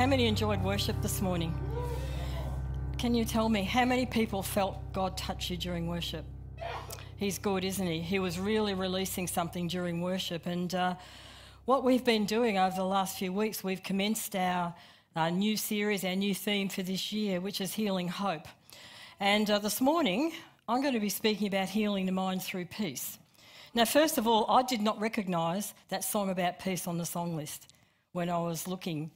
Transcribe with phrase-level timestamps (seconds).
[0.00, 1.54] How many enjoyed worship this morning?
[2.96, 6.24] Can you tell me how many people felt God touch you during worship?
[7.18, 8.00] He's good, isn't he?
[8.00, 10.46] He was really releasing something during worship.
[10.46, 10.94] And uh,
[11.66, 14.74] what we've been doing over the last few weeks, we've commenced our
[15.14, 18.48] uh, new series, our new theme for this year, which is Healing Hope.
[19.20, 20.32] And uh, this morning,
[20.66, 23.18] I'm going to be speaking about healing the mind through peace.
[23.74, 27.36] Now, first of all, I did not recognise that song about peace on the song
[27.36, 27.70] list
[28.12, 29.10] when I was looking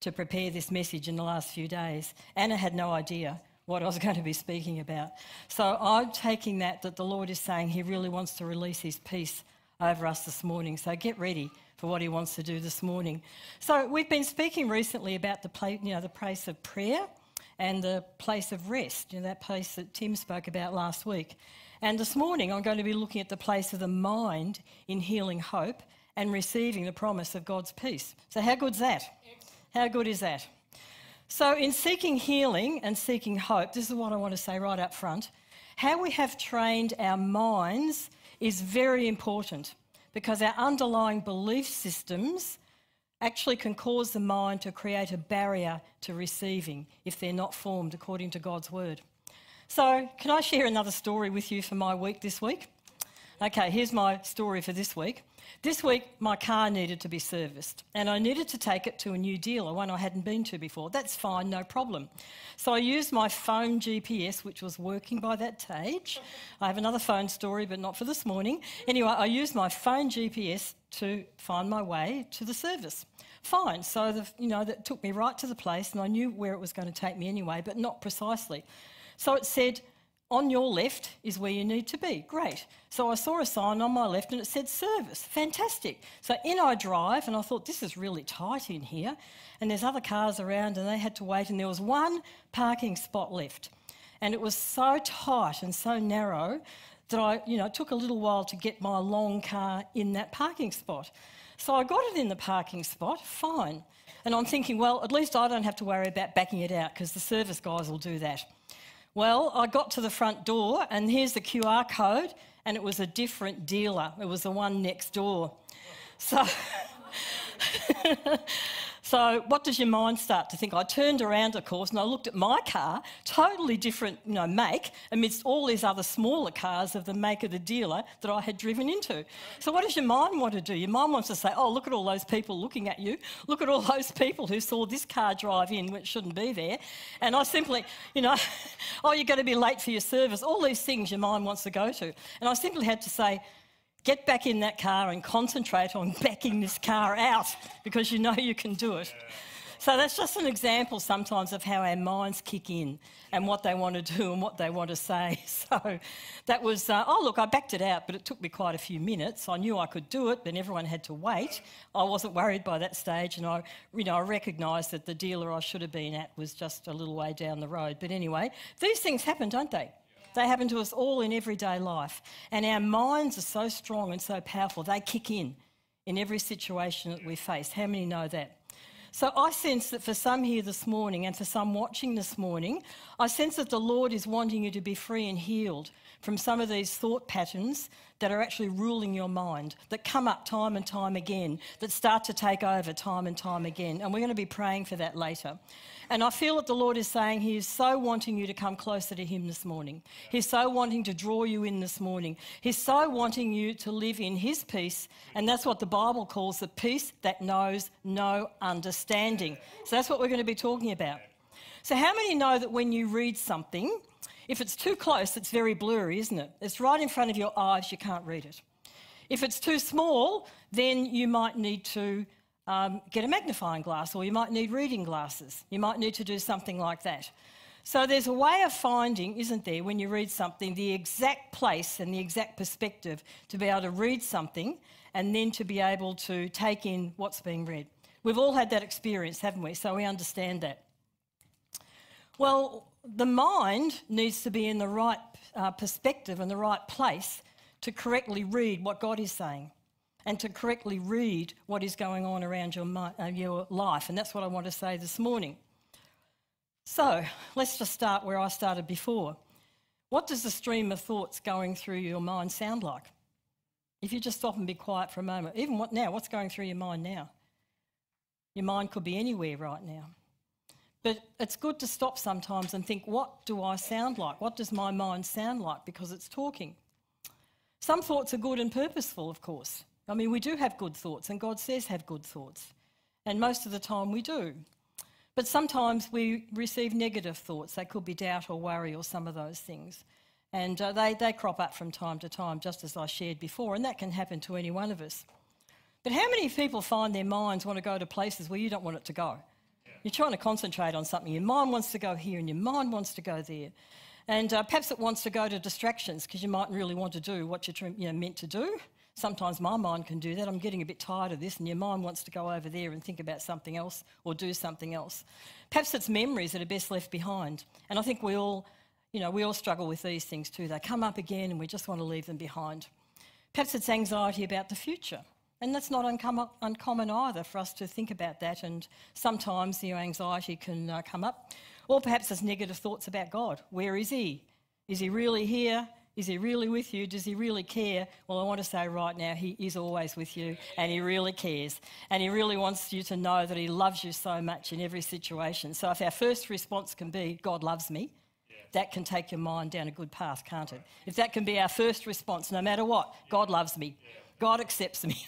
[0.00, 2.14] to prepare this message in the last few days.
[2.36, 5.10] Anna had no idea what I was going to be speaking about.
[5.48, 8.98] So I'm taking that that the Lord is saying He really wants to release His
[8.98, 9.44] peace
[9.80, 10.76] over us this morning.
[10.76, 13.22] So get ready for what He wants to do this morning.
[13.60, 17.06] So we've been speaking recently about the place, you know, the place of prayer
[17.58, 21.36] and the place of rest, you know, that place that Tim spoke about last week.
[21.82, 25.00] And this morning I'm going to be looking at the place of the mind in
[25.00, 25.82] healing hope
[26.16, 28.14] and receiving the promise of God's peace.
[28.28, 29.02] So how good's that?
[29.74, 30.46] How good is that?
[31.28, 34.78] So, in seeking healing and seeking hope, this is what I want to say right
[34.78, 35.30] up front.
[35.76, 39.74] How we have trained our minds is very important
[40.12, 42.58] because our underlying belief systems
[43.20, 47.94] actually can cause the mind to create a barrier to receiving if they're not formed
[47.94, 49.00] according to God's word.
[49.68, 52.66] So, can I share another story with you for my week this week?
[53.42, 55.22] Okay, here's my story for this week.
[55.62, 59.14] This week, my car needed to be serviced, and I needed to take it to
[59.14, 60.90] a new dealer, one I hadn't been to before.
[60.90, 62.10] That's fine, no problem.
[62.58, 66.20] So I used my phone GPS, which was working by that stage.
[66.60, 68.60] I have another phone story, but not for this morning.
[68.86, 73.06] Anyway, I used my phone GPS to find my way to the service.
[73.42, 73.82] Fine.
[73.84, 76.52] So, the, you know, that took me right to the place, and I knew where
[76.52, 78.64] it was going to take me anyway, but not precisely.
[79.16, 79.80] So it said,
[80.30, 82.24] on your left is where you need to be.
[82.28, 82.66] Great.
[82.88, 85.24] So I saw a sign on my left and it said service.
[85.24, 86.02] Fantastic.
[86.20, 89.16] So in I drive and I thought, this is really tight in here.
[89.60, 92.22] And there's other cars around and they had to wait and there was one
[92.52, 93.70] parking spot left.
[94.20, 96.60] And it was so tight and so narrow
[97.08, 100.12] that I, you know, it took a little while to get my long car in
[100.12, 101.10] that parking spot.
[101.56, 103.82] So I got it in the parking spot, fine.
[104.24, 106.94] And I'm thinking, well, at least I don't have to worry about backing it out
[106.94, 108.44] because the service guys will do that.
[109.14, 112.32] Well, I got to the front door, and here's the QR code,
[112.64, 114.12] and it was a different dealer.
[114.20, 115.52] It was the one next door.
[116.18, 116.46] So.
[119.02, 120.74] So, what does your mind start to think?
[120.74, 124.46] I turned around, of course, and I looked at my car, totally different you know,
[124.46, 128.40] make, amidst all these other smaller cars of the make of the dealer that I
[128.40, 129.24] had driven into.
[129.58, 130.74] So, what does your mind want to do?
[130.74, 133.16] Your mind wants to say, Oh, look at all those people looking at you.
[133.46, 136.78] Look at all those people who saw this car drive in, which shouldn't be there.
[137.20, 137.84] And I simply,
[138.14, 138.36] you know,
[139.04, 140.42] oh, you're going to be late for your service.
[140.42, 142.04] All these things your mind wants to go to.
[142.40, 143.40] And I simply had to say,
[144.04, 147.46] Get back in that car and concentrate on backing this car out
[147.84, 149.12] because you know you can do it.
[149.80, 152.98] So that's just an example sometimes of how our minds kick in
[153.32, 155.42] and what they want to do and what they want to say.
[155.70, 155.98] So
[156.46, 158.78] that was, uh, oh, look, I backed it out, but it took me quite a
[158.78, 159.48] few minutes.
[159.48, 161.62] I knew I could do it, but everyone had to wait.
[161.94, 163.62] I wasn't worried by that stage, and I,
[163.94, 166.92] you know, I recognised that the dealer I should have been at was just a
[166.92, 167.98] little way down the road.
[168.00, 168.50] But anyway,
[168.80, 169.92] these things happen, don't they?
[170.34, 172.22] They happen to us all in everyday life.
[172.50, 175.56] And our minds are so strong and so powerful, they kick in
[176.06, 177.70] in every situation that we face.
[177.70, 178.56] How many know that?
[179.12, 182.82] So I sense that for some here this morning and for some watching this morning,
[183.18, 186.60] I sense that the Lord is wanting you to be free and healed from some
[186.60, 187.88] of these thought patterns
[188.20, 192.24] that are actually ruling your mind, that come up time and time again, that start
[192.24, 194.00] to take over time and time again.
[194.02, 195.58] And we're going to be praying for that later.
[196.10, 198.76] And I feel that the Lord is saying He is so wanting you to come
[198.76, 200.02] closer to Him this morning.
[200.30, 202.36] He's so wanting to draw you in this morning.
[202.60, 205.08] He's so wanting you to live in His peace.
[205.34, 209.56] And that's what the Bible calls the peace that knows no understanding.
[209.86, 211.20] So that's what we're going to be talking about.
[211.82, 214.00] So, how many know that when you read something,
[214.50, 216.50] if it's too close, it's very blurry, isn't it?
[216.60, 218.60] It's right in front of your eyes, you can't read it.
[219.28, 222.26] If it's too small, then you might need to
[222.66, 225.62] um, get a magnifying glass or you might need reading glasses.
[225.70, 227.30] You might need to do something like that.
[227.84, 232.00] So there's a way of finding, isn't there, when you read something, the exact place
[232.00, 234.78] and the exact perspective to be able to read something
[235.14, 237.86] and then to be able to take in what's being read.
[238.24, 239.74] We've all had that experience, haven't we?
[239.74, 240.82] So we understand that.
[242.36, 245.18] Well, the mind needs to be in the right
[245.54, 247.42] uh, perspective and the right place
[247.82, 249.70] to correctly read what God is saying
[250.26, 254.08] and to correctly read what is going on around your, uh, your life.
[254.08, 255.56] And that's what I want to say this morning.
[256.84, 257.24] So
[257.54, 259.36] let's just start where I started before.
[260.10, 263.04] What does the stream of thoughts going through your mind sound like?
[264.02, 266.50] If you just stop and be quiet for a moment, even what now, what's going
[266.50, 267.30] through your mind now?
[268.54, 270.10] Your mind could be anywhere right now.
[271.02, 274.40] But it's good to stop sometimes and think, what do I sound like?
[274.40, 275.86] What does my mind sound like?
[275.86, 276.76] Because it's talking.
[277.80, 279.84] Some thoughts are good and purposeful, of course.
[280.08, 282.74] I mean, we do have good thoughts, and God says have good thoughts.
[283.24, 284.54] And most of the time we do.
[285.34, 287.74] But sometimes we receive negative thoughts.
[287.74, 290.04] They could be doubt or worry or some of those things.
[290.52, 293.74] And uh, they, they crop up from time to time, just as I shared before,
[293.74, 295.24] and that can happen to any one of us.
[296.02, 298.82] But how many people find their minds want to go to places where you don't
[298.82, 299.38] want it to go?
[300.02, 301.32] You're trying to concentrate on something.
[301.32, 303.70] Your mind wants to go here and your mind wants to go there.
[304.28, 307.20] And uh, perhaps it wants to go to distractions because you mightn't really want to
[307.20, 308.78] do what you're you know, meant to do.
[309.14, 310.48] Sometimes my mind can do that.
[310.48, 312.92] I'm getting a bit tired of this, and your mind wants to go over there
[312.92, 315.24] and think about something else or do something else.
[315.68, 317.64] Perhaps it's memories that are best left behind.
[317.90, 318.66] And I think we all,
[319.12, 320.68] you know, we all struggle with these things too.
[320.68, 322.86] They come up again and we just want to leave them behind.
[323.52, 325.20] Perhaps it's anxiety about the future.
[325.62, 326.06] And that's not
[326.62, 328.62] uncommon either for us to think about that.
[328.62, 331.52] And sometimes your anxiety can uh, come up.
[331.86, 333.60] Or perhaps there's negative thoughts about God.
[333.70, 334.42] Where is He?
[334.88, 335.86] Is He really here?
[336.16, 337.06] Is He really with you?
[337.06, 338.08] Does He really care?
[338.26, 341.32] Well, I want to say right now, He is always with you and He really
[341.32, 341.80] cares.
[342.08, 345.02] And He really wants you to know that He loves you so much in every
[345.02, 345.74] situation.
[345.74, 348.10] So if our first response can be, God loves me,
[348.72, 350.82] that can take your mind down a good path, can't it?
[351.06, 353.96] If that can be our first response, no matter what, God loves me.
[354.40, 355.24] God accepts me.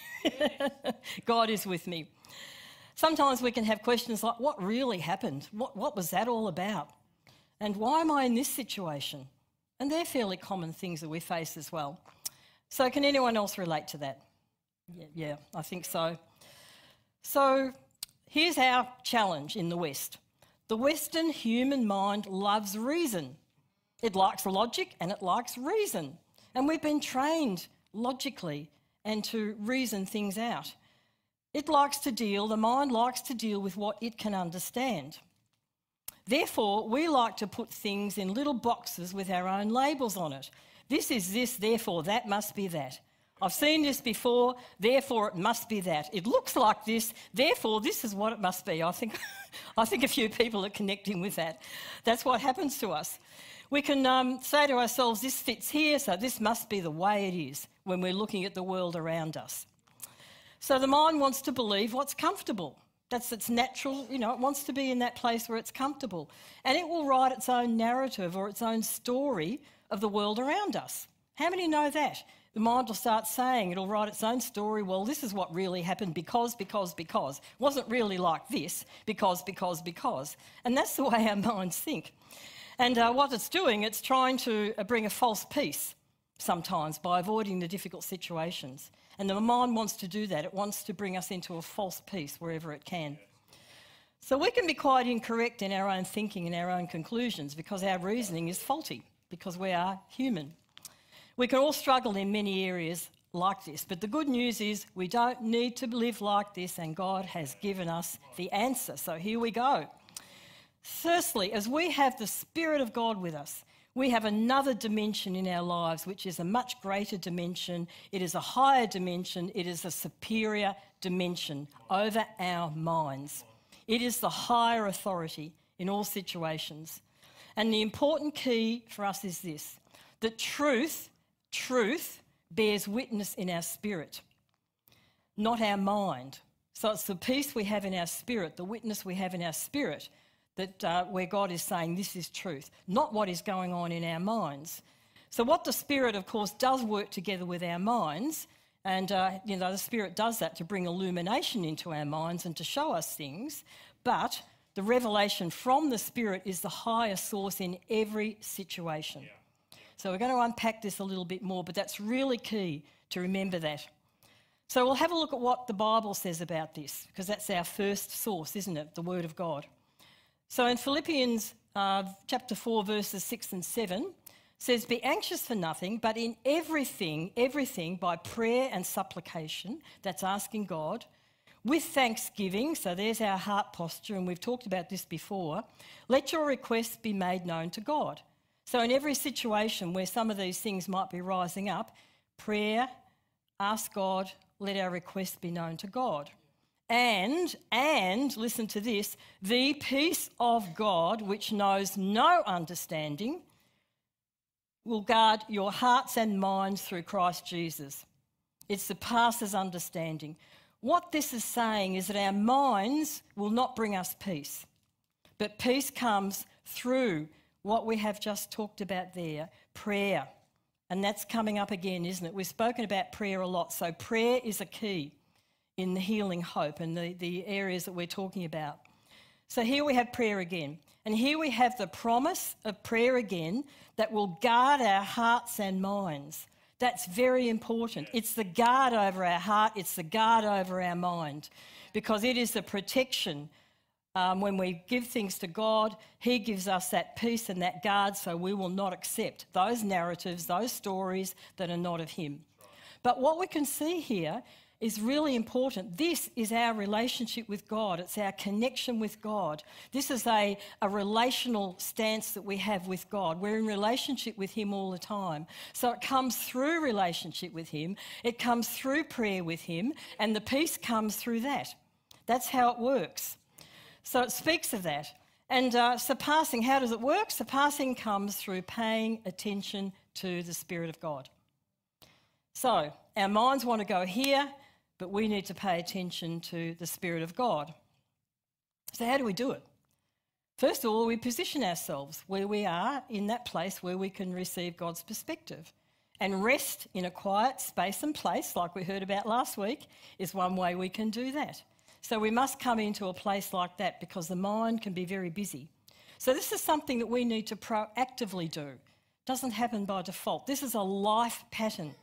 [1.25, 2.07] God is with me.
[2.95, 5.47] Sometimes we can have questions like, what really happened?
[5.51, 6.89] What, what was that all about?
[7.61, 9.27] And why am I in this situation?
[9.79, 11.99] And they're fairly common things that we face as well.
[12.69, 14.21] So, can anyone else relate to that?
[14.93, 16.17] Yeah, yeah, I think so.
[17.21, 17.71] So,
[18.27, 20.17] here's our challenge in the West
[20.69, 23.35] the Western human mind loves reason.
[24.01, 26.17] It likes logic and it likes reason.
[26.55, 28.69] And we've been trained logically
[29.05, 30.73] and to reason things out.
[31.53, 35.19] It likes to deal, the mind likes to deal with what it can understand.
[36.25, 40.49] Therefore, we like to put things in little boxes with our own labels on it.
[40.89, 42.99] This is this, therefore that must be that.
[43.43, 46.09] I've seen this before, therefore it must be that.
[46.13, 48.81] It looks like this, therefore this is what it must be.
[48.81, 49.19] I think,
[49.77, 51.61] I think a few people are connecting with that.
[52.05, 53.19] That's what happens to us.
[53.69, 57.27] We can um, say to ourselves, this fits here, so this must be the way
[57.27, 59.65] it is when we're looking at the world around us.
[60.61, 62.79] So the mind wants to believe what's comfortable.
[63.09, 66.29] That's its natural, you know, it wants to be in that place where it's comfortable.
[66.63, 69.59] And it will write its own narrative or its own story
[69.91, 71.07] of the world around us.
[71.35, 72.23] How many know that?
[72.53, 74.83] The mind will start saying, it'll write its own story.
[74.83, 77.39] Well, this is what really happened because, because, because.
[77.39, 80.37] It wasn't really like this because, because, because.
[80.63, 82.13] And that's the way our minds think.
[82.77, 85.95] And uh, what it's doing, it's trying to uh, bring a false peace
[86.37, 88.91] sometimes by avoiding the difficult situations.
[89.17, 90.45] And the mind wants to do that.
[90.45, 93.17] It wants to bring us into a false peace wherever it can.
[94.19, 97.83] So we can be quite incorrect in our own thinking and our own conclusions because
[97.83, 100.53] our reasoning is faulty, because we are human.
[101.35, 105.07] We can all struggle in many areas like this, but the good news is we
[105.07, 108.95] don't need to live like this, and God has given us the answer.
[108.97, 109.87] So here we go.
[110.83, 113.63] Firstly, as we have the Spirit of God with us,
[113.95, 117.87] we have another dimension in our lives, which is a much greater dimension.
[118.11, 119.51] It is a higher dimension.
[119.53, 123.43] It is a superior dimension over our minds.
[123.87, 127.01] It is the higher authority in all situations.
[127.55, 129.77] And the important key for us is this
[130.21, 131.09] that truth,
[131.53, 134.21] truth bears witness in our spirit,
[135.37, 136.39] not our mind.
[136.73, 139.53] So it's the peace we have in our spirit, the witness we have in our
[139.53, 140.09] spirit
[140.55, 144.03] that uh, where God is saying this is truth, not what is going on in
[144.03, 144.81] our minds.
[145.29, 148.47] So, what the Spirit, of course, does work together with our minds,
[148.85, 152.55] and uh, you know the Spirit does that to bring illumination into our minds and
[152.57, 153.63] to show us things.
[154.03, 154.41] But
[154.75, 159.23] the revelation from the Spirit is the higher source in every situation.
[159.23, 159.29] Yeah.
[159.97, 163.21] So we're going to unpack this a little bit more, but that's really key to
[163.21, 163.85] remember that.
[164.67, 167.63] So we'll have a look at what the Bible says about this, because that's our
[167.63, 168.95] first source, isn't it?
[168.95, 169.65] The Word of God.
[170.47, 174.11] So in Philippians uh, chapter 4, verses 6 and 7,
[174.59, 180.65] says, Be anxious for nothing, but in everything, everything by prayer and supplication, that's asking
[180.65, 181.05] God,
[181.65, 185.63] with thanksgiving, so there's our heart posture, and we've talked about this before,
[186.07, 188.21] let your requests be made known to God.
[188.65, 191.95] So, in every situation where some of these things might be rising up,
[192.37, 192.87] prayer,
[193.59, 196.29] ask God, let our requests be known to God.
[196.89, 203.41] And, and, listen to this, the peace of God, which knows no understanding,
[204.85, 208.05] will guard your hearts and minds through Christ Jesus.
[208.69, 210.35] It surpasses understanding.
[210.81, 214.65] What this is saying is that our minds will not bring us peace,
[215.37, 217.27] but peace comes through
[217.63, 220.27] what we have just talked about there prayer.
[220.89, 222.33] And that's coming up again, isn't it?
[222.33, 223.73] We've spoken about prayer a lot.
[223.73, 225.13] So, prayer is a key
[225.77, 228.79] in the healing hope and the, the areas that we're talking about.
[229.47, 230.77] So, here we have prayer again.
[231.05, 233.63] And here we have the promise of prayer again
[233.95, 236.47] that will guard our hearts and minds.
[236.79, 238.07] That's very important.
[238.13, 241.49] It's the guard over our heart, it's the guard over our mind,
[241.93, 243.49] because it is the protection.
[244.15, 248.15] Um, when we give things to God, He gives us that peace and that guard
[248.15, 252.41] so we will not accept those narratives, those stories that are not of Him.
[253.01, 254.43] But what we can see here
[254.83, 255.97] is really important.
[255.97, 259.63] This is our relationship with God, it's our connection with God.
[259.93, 263.39] This is a, a relational stance that we have with God.
[263.39, 265.47] We're in relationship with Him all the time.
[265.71, 270.41] So it comes through relationship with Him, it comes through prayer with Him, and the
[270.41, 271.73] peace comes through that.
[272.25, 273.37] That's how it works.
[274.03, 275.07] So it speaks of that.
[275.49, 277.31] And uh, surpassing, how does it work?
[277.31, 281.29] Surpassing comes through paying attention to the Spirit of God.
[282.53, 284.47] So our minds want to go here,
[284.97, 287.73] but we need to pay attention to the Spirit of God.
[288.93, 289.63] So, how do we do it?
[290.57, 294.31] First of all, we position ourselves where we are in that place where we can
[294.31, 295.73] receive God's perspective.
[296.19, 299.87] And rest in a quiet space and place, like we heard about last week,
[300.19, 301.61] is one way we can do that.
[302.03, 305.29] So we must come into a place like that because the mind can be very
[305.29, 305.69] busy.
[306.17, 308.67] So this is something that we need to proactively do.
[308.67, 310.45] It doesn't happen by default.
[310.45, 311.95] This is a life pattern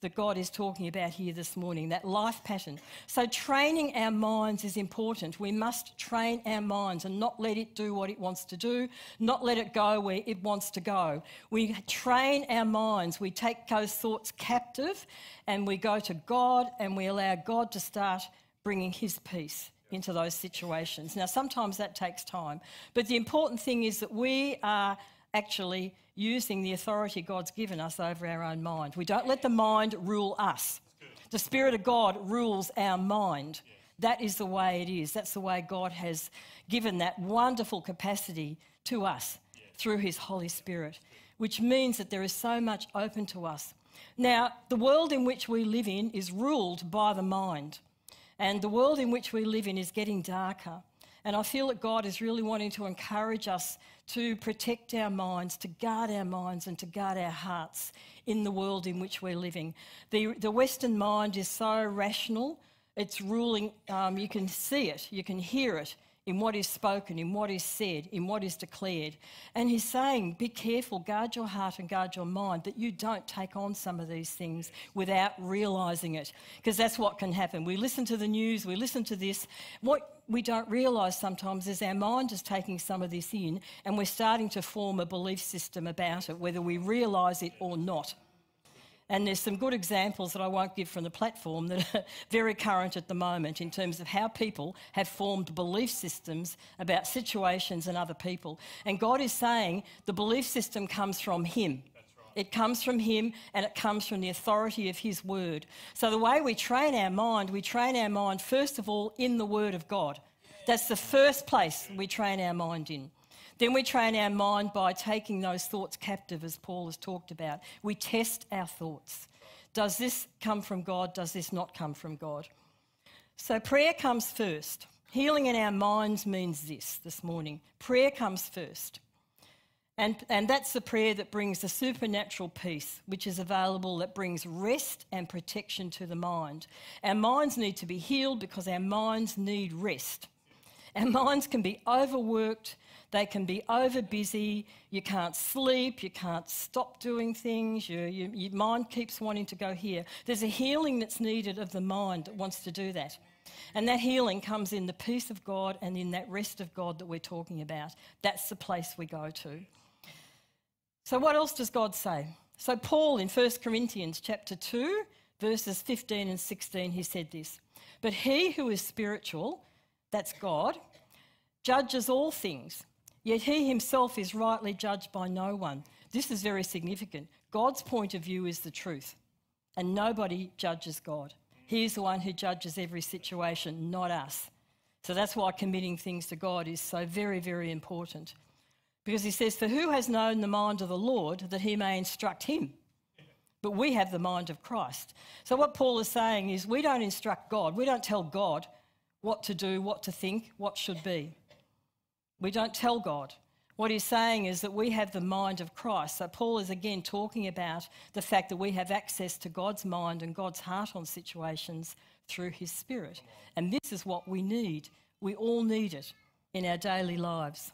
[0.00, 2.78] that God is talking about here this morning, that life pattern.
[3.08, 5.40] So, training our minds is important.
[5.40, 8.88] We must train our minds and not let it do what it wants to do,
[9.18, 11.22] not let it go where it wants to go.
[11.50, 15.04] We train our minds, we take those thoughts captive,
[15.48, 18.22] and we go to God and we allow God to start
[18.64, 21.16] bringing His peace into those situations.
[21.16, 22.60] Now, sometimes that takes time,
[22.94, 24.98] but the important thing is that we are
[25.34, 28.94] actually using the authority God's given us over our own mind.
[28.96, 30.80] We don't let the mind rule us.
[31.30, 33.60] The Spirit of God rules our mind.
[34.00, 35.12] That is the way it is.
[35.12, 36.30] That's the way God has
[36.68, 39.38] given that wonderful capacity to us
[39.76, 40.98] through His Holy Spirit,
[41.36, 43.74] which means that there is so much open to us.
[44.16, 47.78] Now, the world in which we live in is ruled by the mind,
[48.38, 50.82] and the world in which we live in is getting darker.
[51.24, 53.78] And I feel that God is really wanting to encourage us
[54.08, 57.92] to protect our minds, to guard our minds, and to guard our hearts
[58.26, 59.74] in the world in which we're living.
[60.10, 62.58] The, the Western mind is so rational,
[62.96, 65.94] it's ruling, um, you can see it, you can hear it
[66.28, 69.16] in what is spoken, in what is said, in what is declared.
[69.54, 73.26] And he's saying, be careful, guard your heart and guard your mind that you don't
[73.26, 76.32] take on some of these things without realizing it.
[76.58, 77.64] Because that's what can happen.
[77.64, 79.46] We listen to the news, we listen to this.
[79.80, 83.96] What we don't realize sometimes is our mind is taking some of this in and
[83.96, 88.14] we're starting to form a belief system about it, whether we realize it or not.
[89.10, 92.54] And there's some good examples that I won't give from the platform that are very
[92.54, 97.86] current at the moment in terms of how people have formed belief systems about situations
[97.86, 98.60] and other people.
[98.84, 101.82] And God is saying the belief system comes from Him.
[102.36, 105.64] It comes from Him and it comes from the authority of His Word.
[105.94, 109.38] So, the way we train our mind, we train our mind first of all in
[109.38, 110.20] the Word of God.
[110.66, 113.10] That's the first place we train our mind in.
[113.58, 117.60] Then we train our mind by taking those thoughts captive, as Paul has talked about.
[117.82, 119.26] We test our thoughts.
[119.74, 121.14] Does this come from God?
[121.14, 122.48] Does this not come from God?
[123.36, 124.86] So prayer comes first.
[125.10, 127.60] Healing in our minds means this this morning.
[127.78, 129.00] Prayer comes first.
[129.96, 134.46] And, and that's the prayer that brings the supernatural peace, which is available, that brings
[134.46, 136.68] rest and protection to the mind.
[137.02, 140.28] Our minds need to be healed because our minds need rest.
[140.94, 142.76] Our minds can be overworked,
[143.10, 148.30] they can be over busy, you can't sleep, you can't stop doing things, you, you,
[148.34, 150.04] your mind keeps wanting to go here.
[150.26, 153.16] There's a healing that's needed of the mind that wants to do that.
[153.74, 156.98] And that healing comes in the peace of God and in that rest of God
[156.98, 157.92] that we're talking about.
[158.20, 159.60] That's the place we go to.
[161.04, 162.26] So, what else does God say?
[162.58, 165.04] So, Paul in 1 Corinthians chapter 2,
[165.40, 167.58] verses 15 and 16, he said this
[168.02, 169.62] But he who is spiritual,
[170.10, 170.78] that's God,
[171.64, 172.82] judges all things
[173.28, 175.84] Yet he himself is rightly judged by no one.
[176.12, 177.28] This is very significant.
[177.50, 179.16] God's point of view is the truth,
[179.76, 181.34] and nobody judges God.
[181.66, 184.48] He is the one who judges every situation, not us.
[185.04, 188.32] So that's why committing things to God is so very, very important.
[189.04, 191.98] Because he says, For who has known the mind of the Lord that he may
[191.98, 192.72] instruct him?
[193.60, 195.14] but we have the mind of Christ.
[195.42, 198.66] So, what Paul is saying is we don't instruct God, we don't tell God
[199.20, 201.34] what to do, what to think, what should be.
[202.40, 203.34] We don't tell God.
[203.76, 206.18] What he's saying is that we have the mind of Christ.
[206.18, 210.22] So, Paul is again talking about the fact that we have access to God's mind
[210.22, 211.94] and God's heart on situations
[212.26, 213.22] through his Spirit.
[213.54, 214.88] And this is what we need.
[215.20, 216.12] We all need it
[216.54, 217.70] in our daily lives.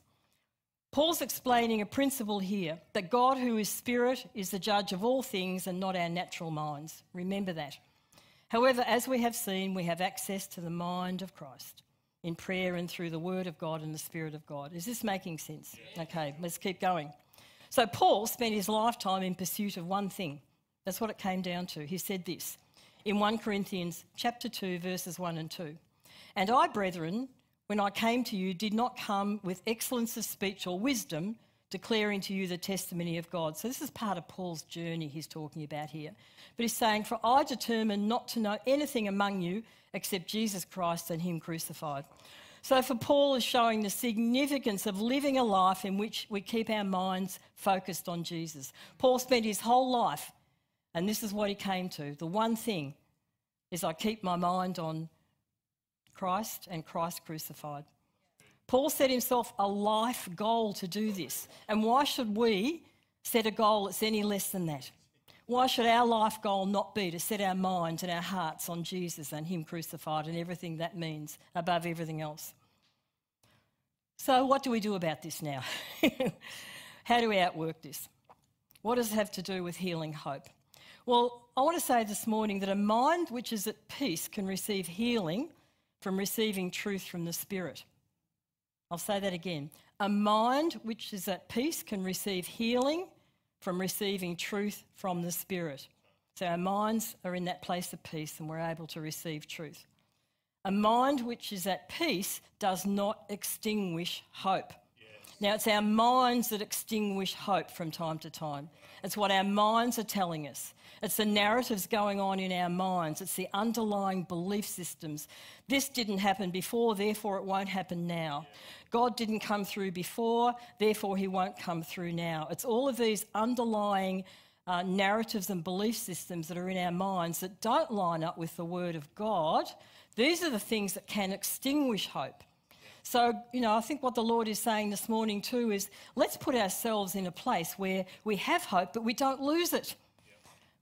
[0.92, 5.22] Paul's explaining a principle here that God, who is Spirit, is the judge of all
[5.22, 7.02] things and not our natural minds.
[7.14, 7.78] Remember that.
[8.48, 11.83] However, as we have seen, we have access to the mind of Christ
[12.24, 14.72] in prayer and through the Word of God and the Spirit of God.
[14.74, 15.76] Is this making sense?
[15.96, 17.12] Okay, let's keep going.
[17.70, 20.40] So, Paul spent his lifetime in pursuit of one thing.
[20.84, 21.86] That's what it came down to.
[21.86, 22.58] He said this
[23.04, 25.76] in 1 Corinthians chapter 2 verses 1 and 2.
[26.36, 27.28] And I, brethren,
[27.66, 31.36] when I came to you, did not come with excellence of speech or wisdom,
[31.74, 33.56] declaring to you the testimony of God.
[33.56, 36.12] So, this is part of Paul's journey he's talking about here.
[36.56, 41.10] But he's saying, For I determined not to know anything among you except Jesus Christ
[41.10, 42.04] and Him crucified.
[42.62, 46.70] So, for Paul, is showing the significance of living a life in which we keep
[46.70, 48.72] our minds focused on Jesus.
[48.98, 50.30] Paul spent his whole life,
[50.94, 52.94] and this is what he came to the one thing
[53.72, 55.08] is I keep my mind on
[56.14, 57.84] Christ and Christ crucified.
[58.66, 61.48] Paul set himself a life goal to do this.
[61.68, 62.82] And why should we
[63.22, 64.90] set a goal that's any less than that?
[65.46, 68.82] Why should our life goal not be to set our minds and our hearts on
[68.82, 72.54] Jesus and Him crucified and everything that means above everything else?
[74.16, 75.62] So, what do we do about this now?
[77.04, 78.08] How do we outwork this?
[78.80, 80.48] What does it have to do with healing hope?
[81.04, 84.46] Well, I want to say this morning that a mind which is at peace can
[84.46, 85.50] receive healing
[86.00, 87.84] from receiving truth from the Spirit.
[88.90, 89.70] I'll say that again.
[90.00, 93.08] A mind which is at peace can receive healing
[93.60, 95.88] from receiving truth from the Spirit.
[96.36, 99.86] So our minds are in that place of peace and we're able to receive truth.
[100.64, 104.72] A mind which is at peace does not extinguish hope.
[105.44, 108.70] Now, it's our minds that extinguish hope from time to time.
[109.02, 110.72] It's what our minds are telling us.
[111.02, 113.20] It's the narratives going on in our minds.
[113.20, 115.28] It's the underlying belief systems.
[115.68, 118.46] This didn't happen before, therefore it won't happen now.
[118.90, 122.48] God didn't come through before, therefore he won't come through now.
[122.50, 124.24] It's all of these underlying
[124.66, 128.56] uh, narratives and belief systems that are in our minds that don't line up with
[128.56, 129.66] the Word of God.
[130.16, 132.42] These are the things that can extinguish hope.
[133.04, 136.38] So, you know, I think what the Lord is saying this morning too is let's
[136.38, 139.94] put ourselves in a place where we have hope, but we don't lose it.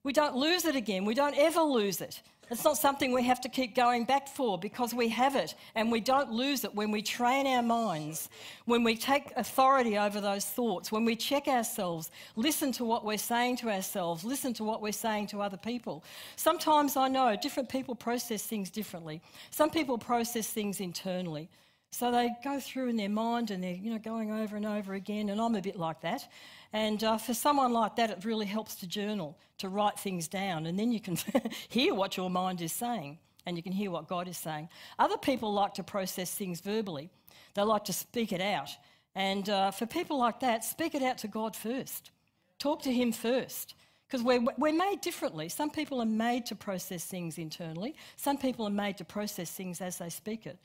[0.04, 1.04] We don't lose it again.
[1.04, 2.22] We don't ever lose it.
[2.48, 5.90] It's not something we have to keep going back for because we have it and
[5.90, 8.28] we don't lose it when we train our minds,
[8.66, 13.18] when we take authority over those thoughts, when we check ourselves, listen to what we're
[13.18, 16.04] saying to ourselves, listen to what we're saying to other people.
[16.36, 19.20] Sometimes I know different people process things differently.
[19.50, 21.48] Some people process things internally.
[21.92, 24.94] So they go through in their mind and they're you know going over and over
[24.94, 26.28] again, and I'm a bit like that.
[26.72, 30.66] And uh, for someone like that, it really helps to journal, to write things down,
[30.66, 31.16] and then you can
[31.68, 34.68] hear what your mind is saying and you can hear what God is saying.
[34.98, 37.10] Other people like to process things verbally,
[37.54, 38.70] they like to speak it out.
[39.14, 42.10] And uh, for people like that, speak it out to God first,
[42.58, 43.74] talk to Him first.
[44.08, 45.48] Because we're, we're made differently.
[45.48, 49.80] Some people are made to process things internally, some people are made to process things
[49.80, 50.58] as they speak it.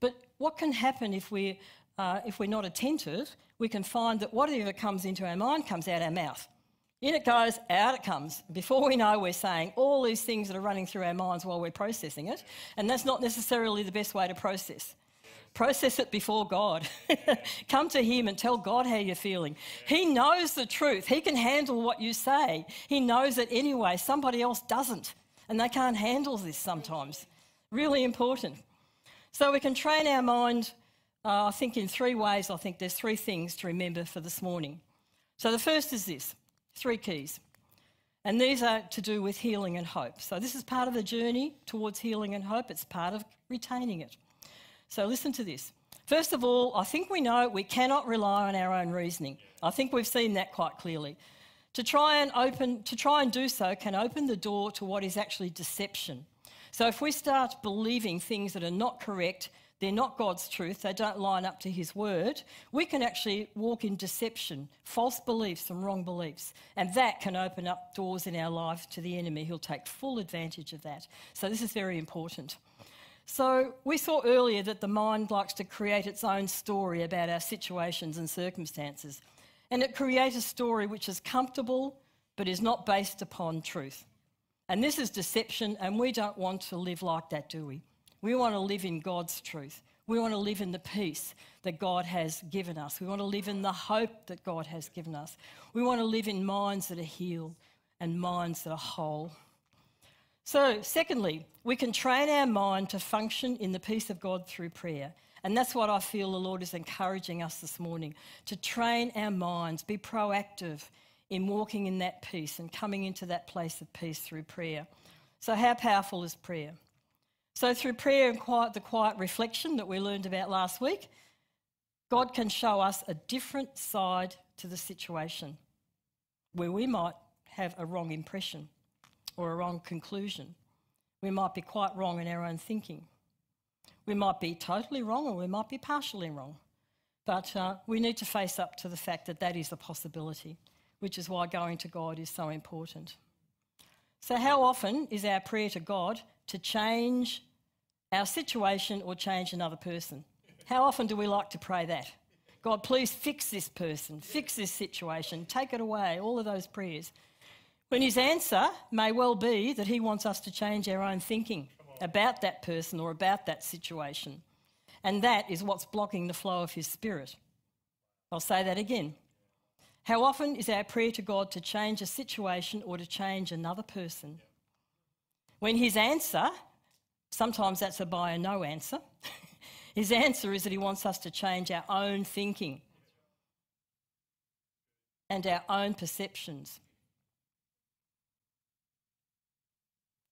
[0.00, 1.58] But what can happen if we
[1.98, 5.86] uh, if we're not attentive, we can find that whatever comes into our mind comes
[5.88, 6.48] out our mouth.
[7.00, 8.42] In it goes, out it comes.
[8.52, 11.60] Before we know, we're saying all these things that are running through our minds while
[11.60, 12.42] we're processing it,
[12.76, 14.94] and that's not necessarily the best way to process.
[15.52, 16.88] Process it before God.
[17.68, 19.54] Come to Him and tell God how you're feeling.
[19.86, 21.06] He knows the truth.
[21.06, 22.66] He can handle what you say.
[22.88, 23.96] He knows it anyway.
[23.96, 25.14] Somebody else doesn't,
[25.48, 27.26] and they can't handle this sometimes.
[27.70, 28.56] Really important.
[29.34, 30.72] So we can train our mind
[31.24, 34.42] uh, I think in three ways, I think there's three things to remember for this
[34.42, 34.80] morning.
[35.38, 36.34] So the first is this
[36.74, 37.40] three keys.
[38.26, 40.20] And these are to do with healing and hope.
[40.20, 44.00] So this is part of the journey towards healing and hope, it's part of retaining
[44.02, 44.16] it.
[44.88, 45.72] So listen to this.
[46.06, 49.38] First of all, I think we know we cannot rely on our own reasoning.
[49.62, 51.16] I think we've seen that quite clearly.
[51.74, 55.02] To try and open to try and do so can open the door to what
[55.02, 56.26] is actually deception.
[56.74, 60.92] So if we start believing things that are not correct, they're not God's truth, they
[60.92, 65.84] don't line up to His word, we can actually walk in deception, false beliefs, and
[65.84, 66.52] wrong beliefs.
[66.74, 69.44] And that can open up doors in our life to the enemy.
[69.44, 71.06] He'll take full advantage of that.
[71.32, 72.56] So, this is very important.
[73.24, 77.38] So, we saw earlier that the mind likes to create its own story about our
[77.38, 79.20] situations and circumstances.
[79.70, 82.00] And it creates a story which is comfortable,
[82.34, 84.04] but is not based upon truth.
[84.68, 87.82] And this is deception, and we don't want to live like that, do we?
[88.22, 89.82] We want to live in God's truth.
[90.06, 93.00] We want to live in the peace that God has given us.
[93.00, 95.36] We want to live in the hope that God has given us.
[95.72, 97.54] We want to live in minds that are healed
[98.00, 99.32] and minds that are whole.
[100.44, 104.70] So, secondly, we can train our mind to function in the peace of God through
[104.70, 105.14] prayer.
[105.42, 108.14] And that's what I feel the Lord is encouraging us this morning
[108.46, 110.82] to train our minds, be proactive
[111.30, 114.86] in walking in that peace and coming into that place of peace through prayer.
[115.40, 116.72] So, how powerful is prayer?
[117.54, 121.08] So, through prayer and quiet, the quiet reflection that we learned about last week,
[122.10, 125.56] God can show us a different side to the situation
[126.52, 127.14] where we might
[127.48, 128.68] have a wrong impression
[129.36, 130.54] or a wrong conclusion.
[131.22, 133.06] We might be quite wrong in our own thinking.
[134.06, 136.56] We might be totally wrong or we might be partially wrong.
[137.26, 140.58] But uh, we need to face up to the fact that that is a possibility,
[141.04, 143.16] which is why going to God is so important.
[144.22, 147.44] So, how often is our prayer to God to change
[148.10, 150.24] our situation or change another person?
[150.64, 152.10] How often do we like to pray that?
[152.62, 157.12] God, please fix this person, fix this situation, take it away, all of those prayers.
[157.90, 161.68] When his answer may well be that he wants us to change our own thinking
[162.00, 164.40] about that person or about that situation.
[165.04, 167.36] And that is what's blocking the flow of his spirit.
[168.32, 169.14] I'll say that again.
[170.04, 173.82] How often is our prayer to God to change a situation or to change another
[173.82, 174.40] person?
[175.60, 176.50] When his answer,
[177.30, 178.98] sometimes that's a by a no answer,
[179.94, 182.82] his answer is that he wants us to change our own thinking
[185.30, 186.80] and our own perceptions.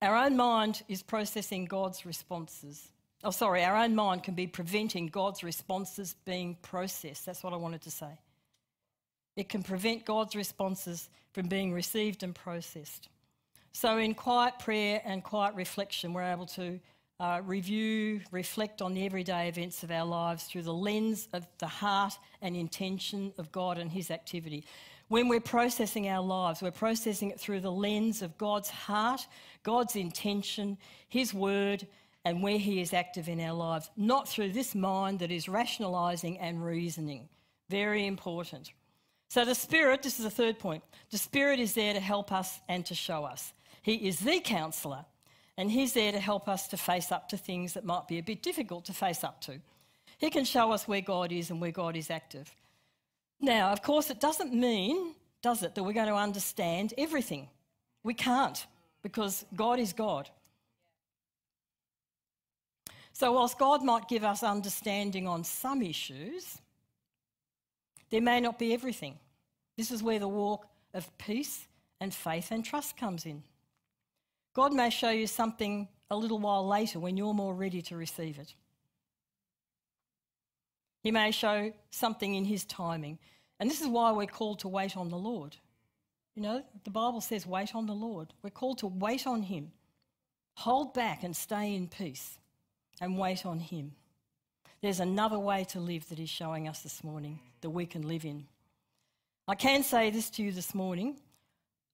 [0.03, 2.89] Our own mind is processing God's responses.
[3.25, 7.25] Oh, sorry, our own mind can be preventing God's responses being processed.
[7.25, 8.19] That's what I wanted to say.
[9.37, 13.09] It can prevent God's responses from being received and processed.
[13.73, 16.79] So, in quiet prayer and quiet reflection, we're able to
[17.19, 21.67] uh, review, reflect on the everyday events of our lives through the lens of the
[21.67, 24.65] heart and intention of God and His activity.
[25.09, 29.27] When we're processing our lives, we're processing it through the lens of God's heart,
[29.63, 30.77] God's intention,
[31.09, 31.87] His word,
[32.25, 36.39] and where He is active in our lives, not through this mind that is rationalising
[36.39, 37.29] and reasoning.
[37.69, 38.73] Very important.
[39.33, 42.61] So, the Spirit, this is the third point, the Spirit is there to help us
[42.69, 43.55] and to show us.
[43.81, 45.07] He is the counsellor,
[45.57, 48.23] and He's there to help us to face up to things that might be a
[48.23, 49.59] bit difficult to face up to.
[50.19, 52.55] He can show us where God is and where God is active.
[53.41, 57.49] Now, of course, it doesn't mean, does it, that we're going to understand everything.
[58.03, 58.67] We can't,
[59.03, 60.29] because God is God.
[63.15, 66.59] So, whilst God might give us understanding on some issues,
[68.13, 69.19] there may not be everything.
[69.77, 71.67] This is where the walk of peace
[71.99, 73.43] and faith and trust comes in.
[74.53, 78.39] God may show you something a little while later when you're more ready to receive
[78.39, 78.55] it.
[81.03, 83.19] He may show something in His timing.
[83.59, 85.57] And this is why we're called to wait on the Lord.
[86.37, 88.35] You know, the Bible says, wait on the Lord.
[88.43, 89.73] We're called to wait on Him,
[90.55, 92.39] hold back and stay in peace,
[93.01, 93.93] and wait on Him.
[94.83, 98.25] There's another way to live that He's showing us this morning that we can live
[98.25, 98.47] in.
[99.47, 101.17] I can say this to you this morning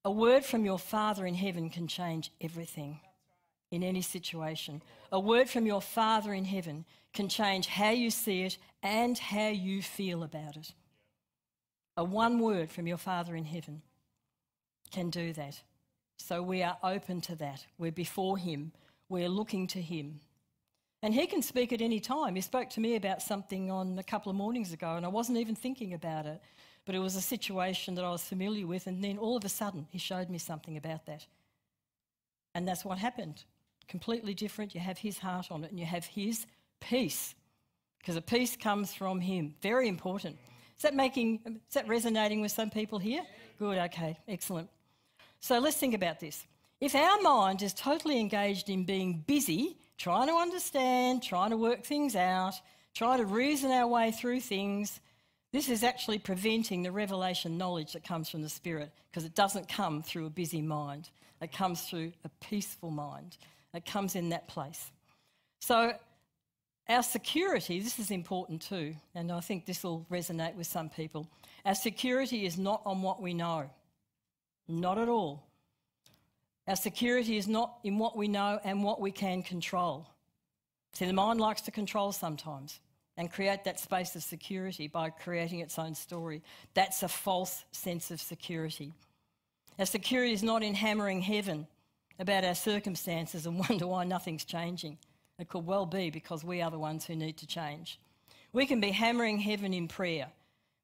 [0.05, 3.01] a word from your Father in heaven can change everything
[3.71, 4.81] in any situation.
[5.13, 9.49] A word from your Father in heaven can change how you see it and how
[9.49, 10.73] you feel about it.
[11.99, 13.83] A one word from your Father in heaven
[14.93, 15.61] can do that.
[16.17, 17.67] So we are open to that.
[17.77, 18.73] We're before Him,
[19.11, 20.21] we're looking to Him.
[21.03, 22.35] And He can speak at any time.
[22.35, 25.39] He spoke to me about something on a couple of mornings ago, and I wasn't
[25.39, 26.41] even thinking about it.
[26.85, 29.49] But it was a situation that I was familiar with, and then all of a
[29.49, 31.27] sudden, He showed me something about that.
[32.55, 33.45] And that's what happened
[33.89, 34.75] completely different.
[34.75, 36.47] You have his heart on it and you have his
[36.81, 37.35] peace
[37.99, 39.55] because a peace comes from him.
[39.63, 40.37] Very important.
[40.77, 43.23] Is that making, is that resonating with some people here?
[43.59, 44.69] Good, okay, excellent.
[45.41, 46.47] So let's think about this.
[46.81, 51.85] If our mind is totally engaged in being busy, trying to understand, trying to work
[51.85, 52.55] things out,
[52.95, 55.01] trying to reason our way through things,
[55.53, 59.69] this is actually preventing the revelation knowledge that comes from the Spirit because it doesn't
[59.69, 61.11] come through a busy mind.
[61.41, 63.37] It comes through a peaceful mind.
[63.75, 64.91] It comes in that place.
[65.61, 65.93] So,
[66.89, 71.29] our security, this is important too, and I think this will resonate with some people.
[71.67, 73.69] Our security is not on what we know,
[74.69, 75.48] not at all.
[76.69, 80.07] Our security is not in what we know and what we can control.
[80.93, 82.81] See, the mind likes to control sometimes
[83.17, 86.43] and create that space of security by creating its own story.
[86.75, 88.93] That's a false sense of security.
[89.79, 91.67] Our security is not in hammering heaven
[92.19, 94.99] about our circumstances and wonder why nothing's changing.
[95.39, 97.99] It could well be because we are the ones who need to change.
[98.53, 100.27] We can be hammering heaven in prayer,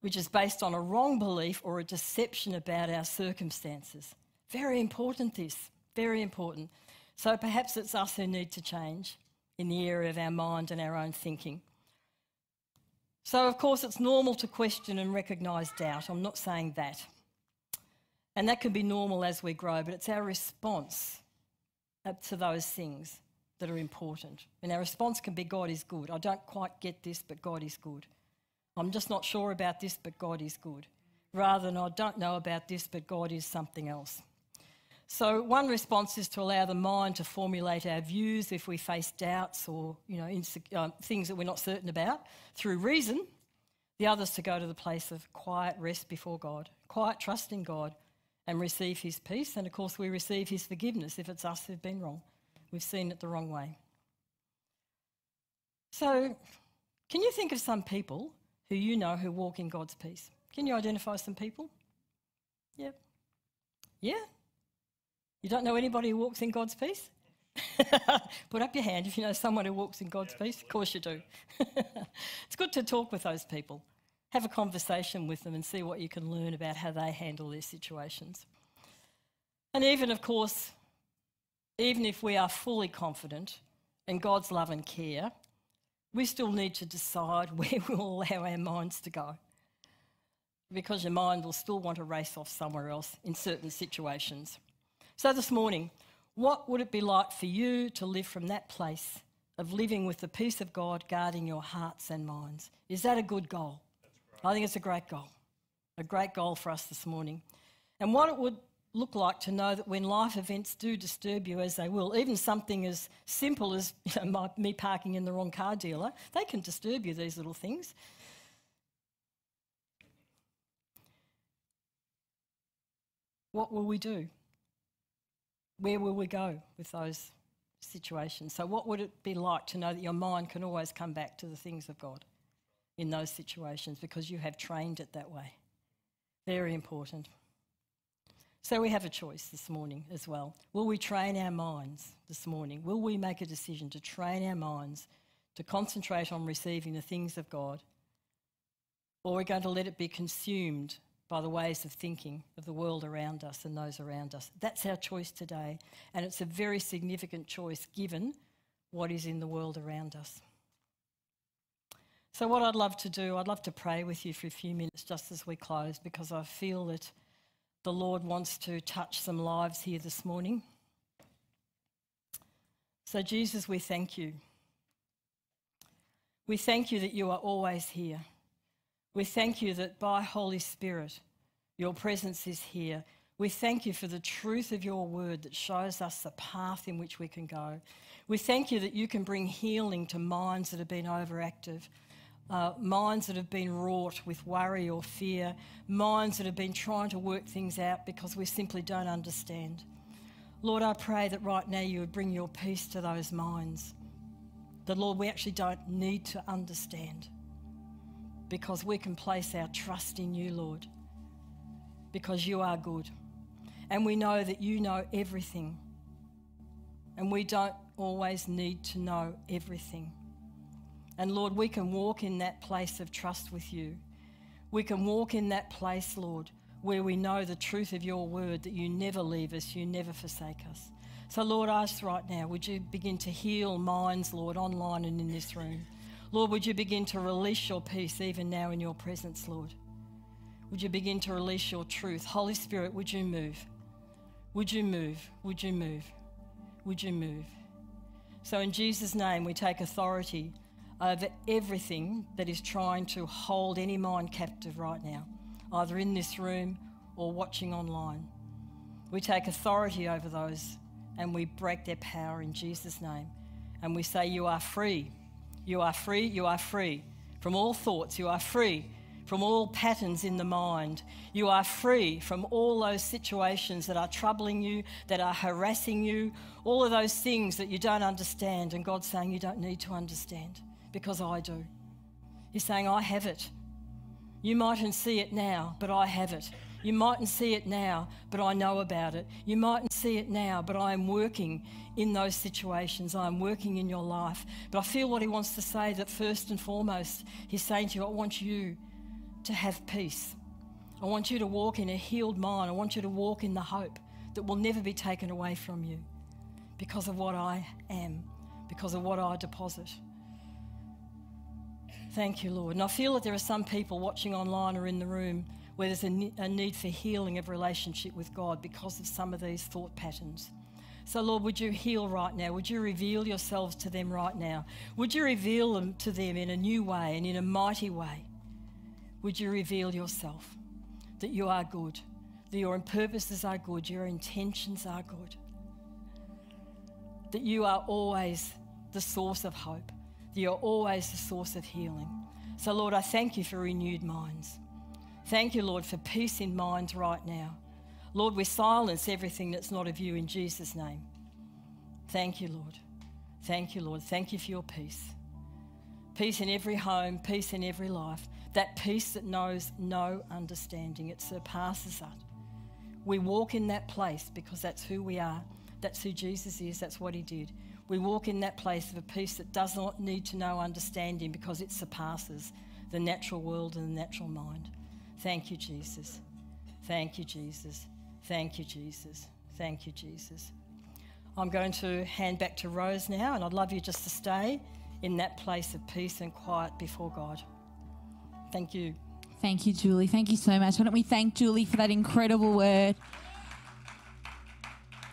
[0.00, 4.14] which is based on a wrong belief or a deception about our circumstances.
[4.48, 5.70] Very important, this.
[5.94, 6.70] Very important.
[7.16, 9.18] So perhaps it's us who need to change
[9.58, 11.60] in the area of our mind and our own thinking.
[13.22, 16.10] So, of course, it's normal to question and recognise doubt.
[16.10, 17.02] I'm not saying that.
[18.36, 21.20] And that can be normal as we grow, but it's our response
[22.04, 23.18] uh, to those things
[23.60, 24.44] that are important.
[24.62, 26.10] And our response can be God is good.
[26.10, 28.04] I don't quite get this, but God is good.
[28.76, 30.86] I'm just not sure about this, but God is good.
[31.32, 34.20] Rather than I don't know about this, but God is something else.
[35.06, 39.12] So one response is to allow the mind to formulate our views if we face
[39.12, 40.42] doubts or you know
[40.74, 42.22] uh, things that we're not certain about
[42.54, 43.26] through reason.
[43.98, 47.52] The other is to go to the place of quiet rest before God, quiet trust
[47.52, 47.94] in God,
[48.46, 49.56] and receive His peace.
[49.56, 52.20] And of course, we receive His forgiveness if it's us who've been wrong.
[52.72, 53.78] We've seen it the wrong way.
[55.90, 56.34] So,
[57.08, 58.32] can you think of some people
[58.68, 60.28] who you know who walk in God's peace?
[60.52, 61.70] Can you identify some people?
[62.76, 62.98] Yep.
[64.00, 64.14] Yeah?
[65.44, 67.10] You don't know anybody who walks in God's peace?
[68.50, 70.62] Put up your hand if you know someone who walks in God's peace.
[70.62, 71.20] Of course you do.
[71.60, 73.82] it's good to talk with those people
[74.34, 77.50] have a conversation with them and see what you can learn about how they handle
[77.50, 78.46] their situations.
[79.72, 80.72] And even, of course,
[81.78, 83.60] even if we are fully confident
[84.08, 85.30] in God's love and care,
[86.12, 89.36] we still need to decide where we'll allow our minds to go.
[90.72, 94.58] Because your mind will still want to race off somewhere else in certain situations.
[95.16, 95.90] So, this morning,
[96.34, 99.20] what would it be like for you to live from that place
[99.58, 102.70] of living with the peace of God guarding your hearts and minds?
[102.88, 103.80] Is that a good goal?
[104.44, 105.28] I think it's a great goal,
[105.98, 107.40] a great goal for us this morning.
[108.00, 108.56] And what it would
[108.92, 112.36] look like to know that when life events do disturb you, as they will, even
[112.36, 116.44] something as simple as you know, my, me parking in the wrong car dealer, they
[116.44, 117.94] can disturb you, these little things.
[123.52, 124.26] What will we do?
[125.84, 127.30] Where will we go with those
[127.80, 128.54] situations?
[128.54, 131.38] So, what would it be like to know that your mind can always come back
[131.38, 132.24] to the things of God?
[132.96, 135.54] in those situations because you have trained it that way.
[136.46, 137.28] Very important.
[138.62, 140.54] So we have a choice this morning as well.
[140.72, 142.82] Will we train our minds this morning?
[142.82, 145.06] Will we make a decision to train our minds
[145.56, 147.82] to concentrate on receiving the things of God?
[149.22, 152.64] Or are we going to let it be consumed by the ways of thinking of
[152.64, 154.50] the world around us and those around us?
[154.60, 155.78] That's our choice today.
[156.12, 158.34] And it's a very significant choice given
[158.90, 160.40] what is in the world around us.
[162.32, 164.74] So, what I'd love to do, I'd love to pray with you for a few
[164.74, 167.10] minutes just as we close because I feel that
[167.84, 170.62] the Lord wants to touch some lives here this morning.
[173.04, 174.32] So, Jesus, we thank you.
[176.48, 178.20] We thank you that you are always here.
[179.14, 181.20] We thank you that by Holy Spirit,
[181.78, 183.04] your presence is here.
[183.38, 186.98] We thank you for the truth of your word that shows us the path in
[186.98, 187.80] which we can go.
[188.28, 191.82] We thank you that you can bring healing to minds that have been overactive
[192.50, 195.54] uh, minds that have been wrought with worry or fear,
[195.88, 199.82] minds that have been trying to work things out because we simply don't understand.
[200.62, 203.94] Lord, I pray that right now you would bring your peace to those minds.
[204.86, 207.28] That, Lord, we actually don't need to understand
[208.48, 210.86] because we can place our trust in you, Lord,
[212.12, 213.08] because you are good.
[213.90, 215.78] And we know that you know everything.
[217.16, 220.12] And we don't always need to know everything.
[221.18, 223.96] And Lord, we can walk in that place of trust with you.
[224.70, 226.50] We can walk in that place, Lord,
[226.82, 230.12] where we know the truth of your word that you never leave us, you never
[230.12, 230.90] forsake us.
[231.28, 235.20] So, Lord, I ask right now, would you begin to heal minds, Lord, online and
[235.20, 235.86] in this room?
[236.34, 239.72] Lord, would you begin to release your peace even now in your presence, Lord?
[240.72, 242.24] Would you begin to release your truth?
[242.24, 243.56] Holy Spirit, would you move?
[244.52, 245.16] Would you move?
[245.44, 246.02] Would you move?
[246.86, 247.44] Would you move?
[248.42, 250.52] So, in Jesus' name, we take authority
[251.00, 255.24] over everything that is trying to hold any mind captive right now,
[255.72, 256.76] either in this room
[257.14, 258.26] or watching online.
[259.12, 260.78] We take authority over those
[261.16, 263.28] and we break their power in Jesus' name.
[263.82, 265.12] And we say, You are free.
[265.64, 266.26] You are free.
[266.26, 267.04] You are free
[267.40, 268.18] from all thoughts.
[268.18, 268.86] You are free
[269.26, 271.02] from all patterns in the mind.
[271.32, 276.32] You are free from all those situations that are troubling you, that are harassing you,
[276.64, 278.74] all of those things that you don't understand.
[278.74, 280.60] And God's saying you don't need to understand
[280.92, 281.64] because I do.
[282.52, 283.50] He's saying, I have it.
[284.42, 286.50] You mightn't see it now, but I have it.
[286.84, 289.26] You mightn't see it now, but I know about it.
[289.46, 291.62] You mightn't see it now, but I am working
[291.96, 293.14] in those situations.
[293.14, 294.44] I am working in your life.
[294.70, 297.98] But I feel what he wants to say that first and foremost, he's saying to
[297.98, 298.76] you, I want you
[299.44, 300.36] to have peace.
[301.02, 302.68] I want you to walk in a healed mind.
[302.68, 303.98] I want you to walk in the hope
[304.34, 305.98] that will never be taken away from you
[306.76, 308.22] because of what I am,
[308.68, 309.88] because of what I deposit.
[312.12, 312.74] Thank you, Lord.
[312.74, 315.88] And I feel that there are some people watching online or in the room where
[315.88, 319.64] there's a, a need for healing of relationship with God because of some of these
[319.64, 320.50] thought patterns.
[321.06, 322.52] So, Lord, would you heal right now?
[322.52, 324.64] Would you reveal yourselves to them right now?
[324.96, 328.24] Would you reveal them to them in a new way and in a mighty way?
[329.22, 330.56] Would you reveal yourself
[331.20, 332.00] that you are good,
[332.50, 335.36] that your purposes are good, your intentions are good,
[337.32, 338.52] that you are always
[338.92, 339.92] the source of hope,
[340.34, 342.08] that you're always the source of healing.
[342.56, 344.58] So, Lord, I thank you for renewed minds.
[345.26, 347.56] Thank you, Lord, for peace in minds right now.
[348.12, 351.00] Lord, we silence everything that's not of you in Jesus' name.
[352.08, 352.74] Thank you, Lord.
[353.44, 354.02] Thank you, Lord.
[354.02, 355.02] Thank you for your peace.
[356.14, 358.28] Peace in every home, peace in every life.
[358.52, 362.16] That peace that knows no understanding, it surpasses that.
[363.04, 365.42] We walk in that place because that's who we are.
[365.80, 366.78] That's who Jesus is.
[366.78, 367.50] That's what he did.
[367.88, 371.32] We walk in that place of a peace that does not need to know understanding
[371.32, 372.52] because it surpasses
[372.92, 374.70] the natural world and the natural mind.
[375.20, 376.20] Thank you, Jesus.
[376.86, 377.86] Thank you, Jesus.
[378.24, 379.28] Thank you, Jesus.
[379.56, 380.50] Thank you, Jesus.
[381.36, 384.60] I'm going to hand back to Rose now, and I'd love you just to stay
[385.02, 387.42] in that place of peace and quiet before God.
[388.52, 388.94] Thank you.
[389.42, 390.06] Thank you, Julie.
[390.06, 390.78] Thank you so much.
[390.78, 392.94] Why don't we thank Julie for that incredible word?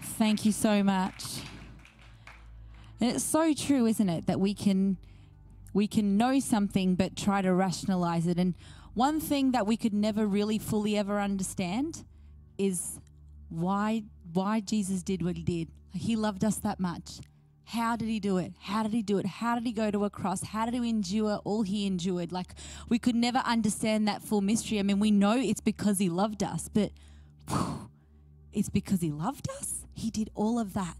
[0.02, 1.40] Thank you so much.
[3.00, 4.98] And it's so true, isn't it, that we can
[5.74, 8.54] we can know something but try to rationalize it and
[8.94, 12.04] one thing that we could never really fully ever understand
[12.58, 13.00] is
[13.50, 15.70] why why Jesus did what he did.
[15.94, 17.20] He loved us that much.
[17.66, 18.54] How did he do it?
[18.60, 19.26] How did he do it?
[19.26, 20.44] How did he go to a cross?
[20.44, 22.32] How did he endure all he endured?
[22.32, 22.54] Like
[22.90, 24.80] we could never understand that full mystery.
[24.80, 26.92] I mean, we know it's because he loved us, but
[27.50, 27.90] whew,
[28.52, 29.86] it's because he loved us.
[29.94, 30.98] He did all of that.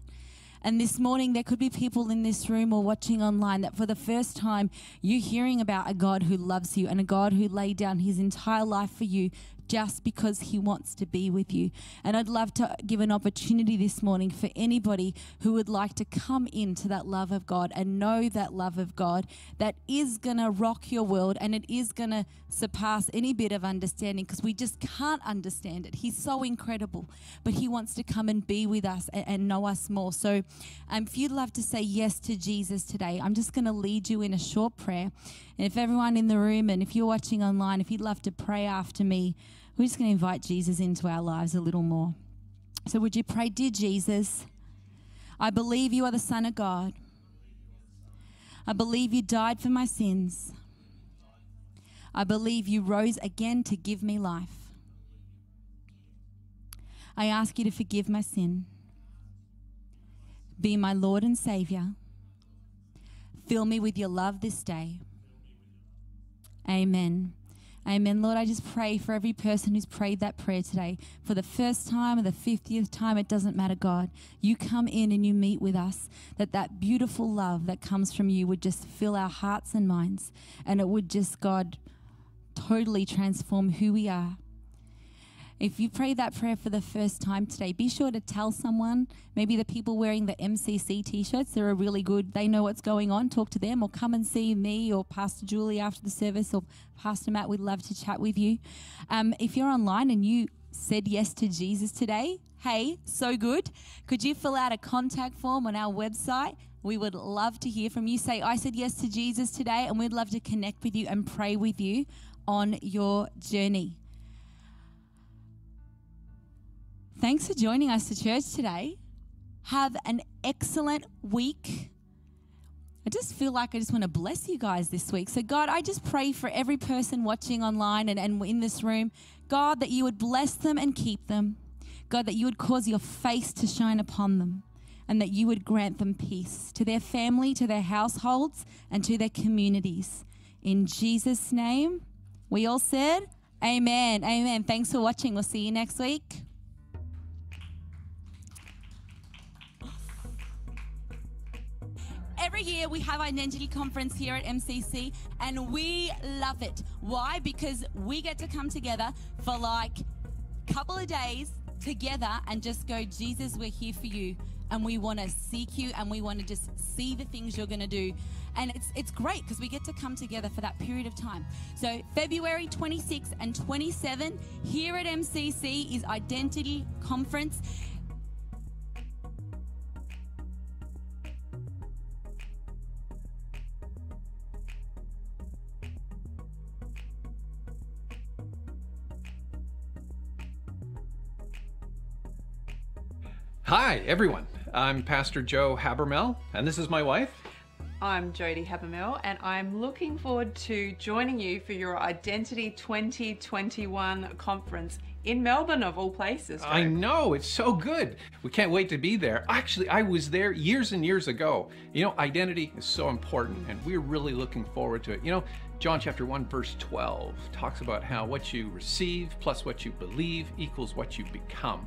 [0.64, 3.84] And this morning, there could be people in this room or watching online that for
[3.84, 4.70] the first time,
[5.00, 8.20] you're hearing about a God who loves you and a God who laid down his
[8.20, 9.30] entire life for you
[9.68, 11.70] just because He wants to be with you.
[12.04, 16.04] And I'd love to give an opportunity this morning for anybody who would like to
[16.04, 19.26] come into that love of God and know that love of God
[19.58, 23.52] that is going to rock your world and it is going to surpass any bit
[23.52, 25.96] of understanding because we just can't understand it.
[25.96, 27.08] He's so incredible,
[27.44, 30.12] but He wants to come and be with us and, and know us more.
[30.12, 30.42] So
[30.90, 34.10] um, if you'd love to say yes to Jesus today, I'm just going to lead
[34.10, 35.10] you in a short prayer.
[35.58, 38.32] And if everyone in the room and if you're watching online, if you'd love to
[38.32, 39.34] pray after me,
[39.76, 42.14] we're just going to invite Jesus into our lives a little more.
[42.86, 44.46] So, would you pray, Dear Jesus,
[45.38, 46.92] I believe you are the Son of God.
[48.66, 50.52] I believe you died for my sins.
[52.14, 54.70] I believe you rose again to give me life.
[57.16, 58.66] I ask you to forgive my sin.
[60.60, 61.88] Be my Lord and Savior.
[63.48, 65.00] Fill me with your love this day.
[66.68, 67.32] Amen.
[67.86, 68.22] Amen.
[68.22, 71.88] Lord, I just pray for every person who's prayed that prayer today for the first
[71.88, 73.18] time or the 50th time.
[73.18, 74.08] It doesn't matter, God.
[74.40, 78.28] You come in and you meet with us, that that beautiful love that comes from
[78.28, 80.30] you would just fill our hearts and minds,
[80.64, 81.76] and it would just, God,
[82.54, 84.36] totally transform who we are.
[85.60, 89.06] If you pray that prayer for the first time today, be sure to tell someone,
[89.36, 92.80] maybe the people wearing the MCC t shirts, they're a really good, they know what's
[92.80, 93.28] going on.
[93.28, 96.64] Talk to them or come and see me or Pastor Julie after the service or
[97.00, 97.48] Pastor Matt.
[97.48, 98.58] We'd love to chat with you.
[99.08, 103.70] Um, if you're online and you said yes to Jesus today, hey, so good.
[104.06, 106.56] Could you fill out a contact form on our website?
[106.82, 108.18] We would love to hear from you.
[108.18, 111.24] Say, I said yes to Jesus today, and we'd love to connect with you and
[111.24, 112.06] pray with you
[112.48, 114.01] on your journey.
[117.22, 118.98] Thanks for joining us to church today.
[119.66, 121.92] Have an excellent week.
[123.06, 125.28] I just feel like I just want to bless you guys this week.
[125.28, 129.12] So, God, I just pray for every person watching online and, and in this room,
[129.46, 131.58] God, that you would bless them and keep them.
[132.08, 134.64] God, that you would cause your face to shine upon them
[135.06, 139.16] and that you would grant them peace to their family, to their households, and to
[139.16, 140.24] their communities.
[140.60, 142.00] In Jesus' name,
[142.50, 143.28] we all said,
[143.62, 144.24] Amen.
[144.24, 144.64] Amen.
[144.64, 145.34] Thanks for watching.
[145.34, 146.42] We'll see you next week.
[152.62, 156.10] Year we have identity conference here at MCC and we
[156.40, 156.82] love it.
[157.00, 157.40] Why?
[157.40, 159.98] Because we get to come together for like
[160.68, 161.50] a couple of days
[161.82, 164.36] together and just go, Jesus, we're here for you.
[164.70, 167.66] And we want to seek you and we want to just see the things you're
[167.66, 168.14] going to do.
[168.56, 171.44] And it's, it's great because we get to come together for that period of time.
[171.76, 177.60] So, February 26 and 27 here at MCC is Identity Conference.
[193.74, 194.46] Hi, everyone.
[194.74, 197.30] I'm Pastor Joe Habermel, and this is my wife.
[198.02, 204.98] I'm Jody Habermel, and I'm looking forward to joining you for your Identity 2021 conference
[205.24, 206.60] in Melbourne, of all places.
[206.60, 206.68] Joe.
[206.68, 208.16] I know, it's so good.
[208.42, 209.46] We can't wait to be there.
[209.48, 211.70] Actually, I was there years and years ago.
[211.94, 215.24] You know, identity is so important, and we're really looking forward to it.
[215.24, 215.44] You know,
[215.78, 220.48] John chapter 1, verse 12 talks about how what you receive plus what you believe
[220.58, 221.86] equals what you become.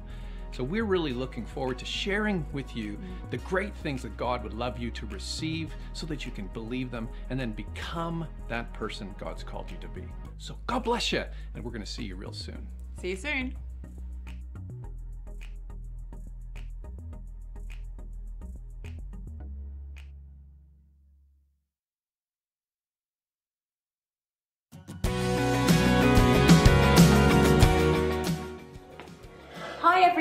[0.56, 2.98] So we're really looking forward to sharing with you
[3.30, 6.92] the great things that God would love you to receive so that you can believe
[6.92, 10.04] them and then become that person God's called you to be.
[10.38, 11.26] So God bless you,
[11.56, 12.66] and we're going to see you real soon.
[13.02, 13.65] See you soon.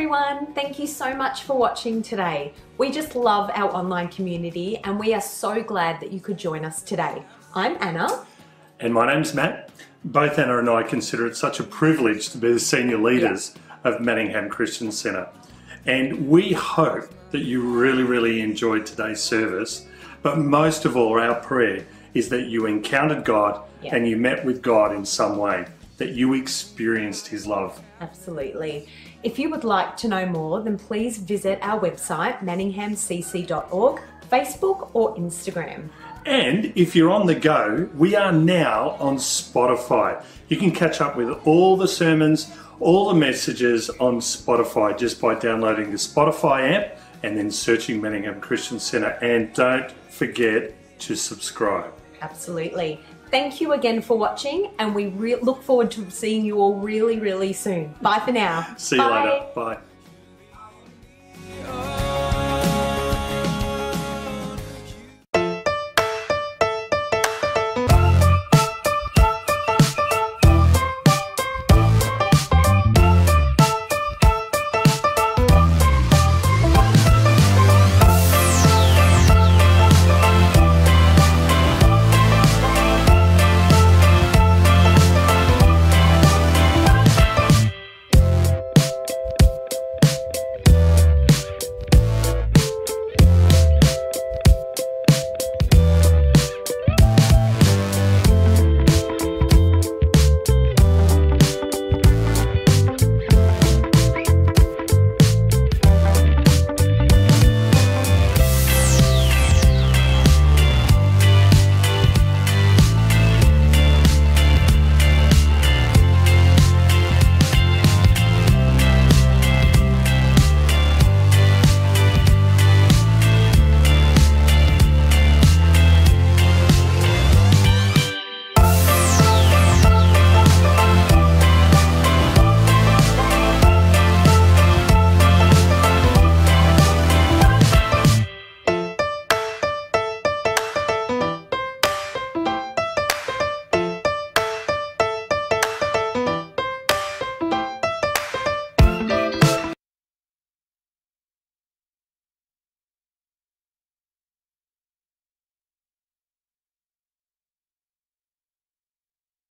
[0.05, 2.53] Everyone, thank you so much for watching today.
[2.77, 6.63] We just love our online community and we are so glad that you could join
[6.63, 7.25] us today.
[7.55, 8.27] I'm Anna.
[8.81, 9.71] And my name's Matt.
[10.05, 14.03] Both Anna and I consider it such a privilege to be the senior leaders of
[14.03, 15.27] Manningham Christian Centre.
[15.87, 19.87] And we hope that you really, really enjoyed today's service.
[20.21, 23.97] But most of all, our prayer is that you encountered God Yeah.
[23.97, 25.65] and you met with God in some way,
[25.97, 27.81] that you experienced His love.
[28.03, 28.87] Absolutely.
[29.25, 35.17] If you would like to know more, then please visit our website, manninghamcc.org, Facebook, or
[35.17, 35.89] Instagram.
[36.27, 40.23] And if you're on the go, we are now on Spotify.
[40.49, 45.35] You can catch up with all the sermons, all the messages on Spotify just by
[45.37, 49.17] downloading the Spotify app and then searching Manningham Christian Centre.
[49.23, 51.91] And don't forget to subscribe.
[52.21, 53.01] Absolutely.
[53.35, 57.19] Thank you again for watching, and we re- look forward to seeing you all really,
[57.19, 57.93] really soon.
[58.01, 58.65] Bye for now.
[58.77, 59.25] See Bye.
[59.25, 59.81] you later.
[61.67, 62.14] Bye.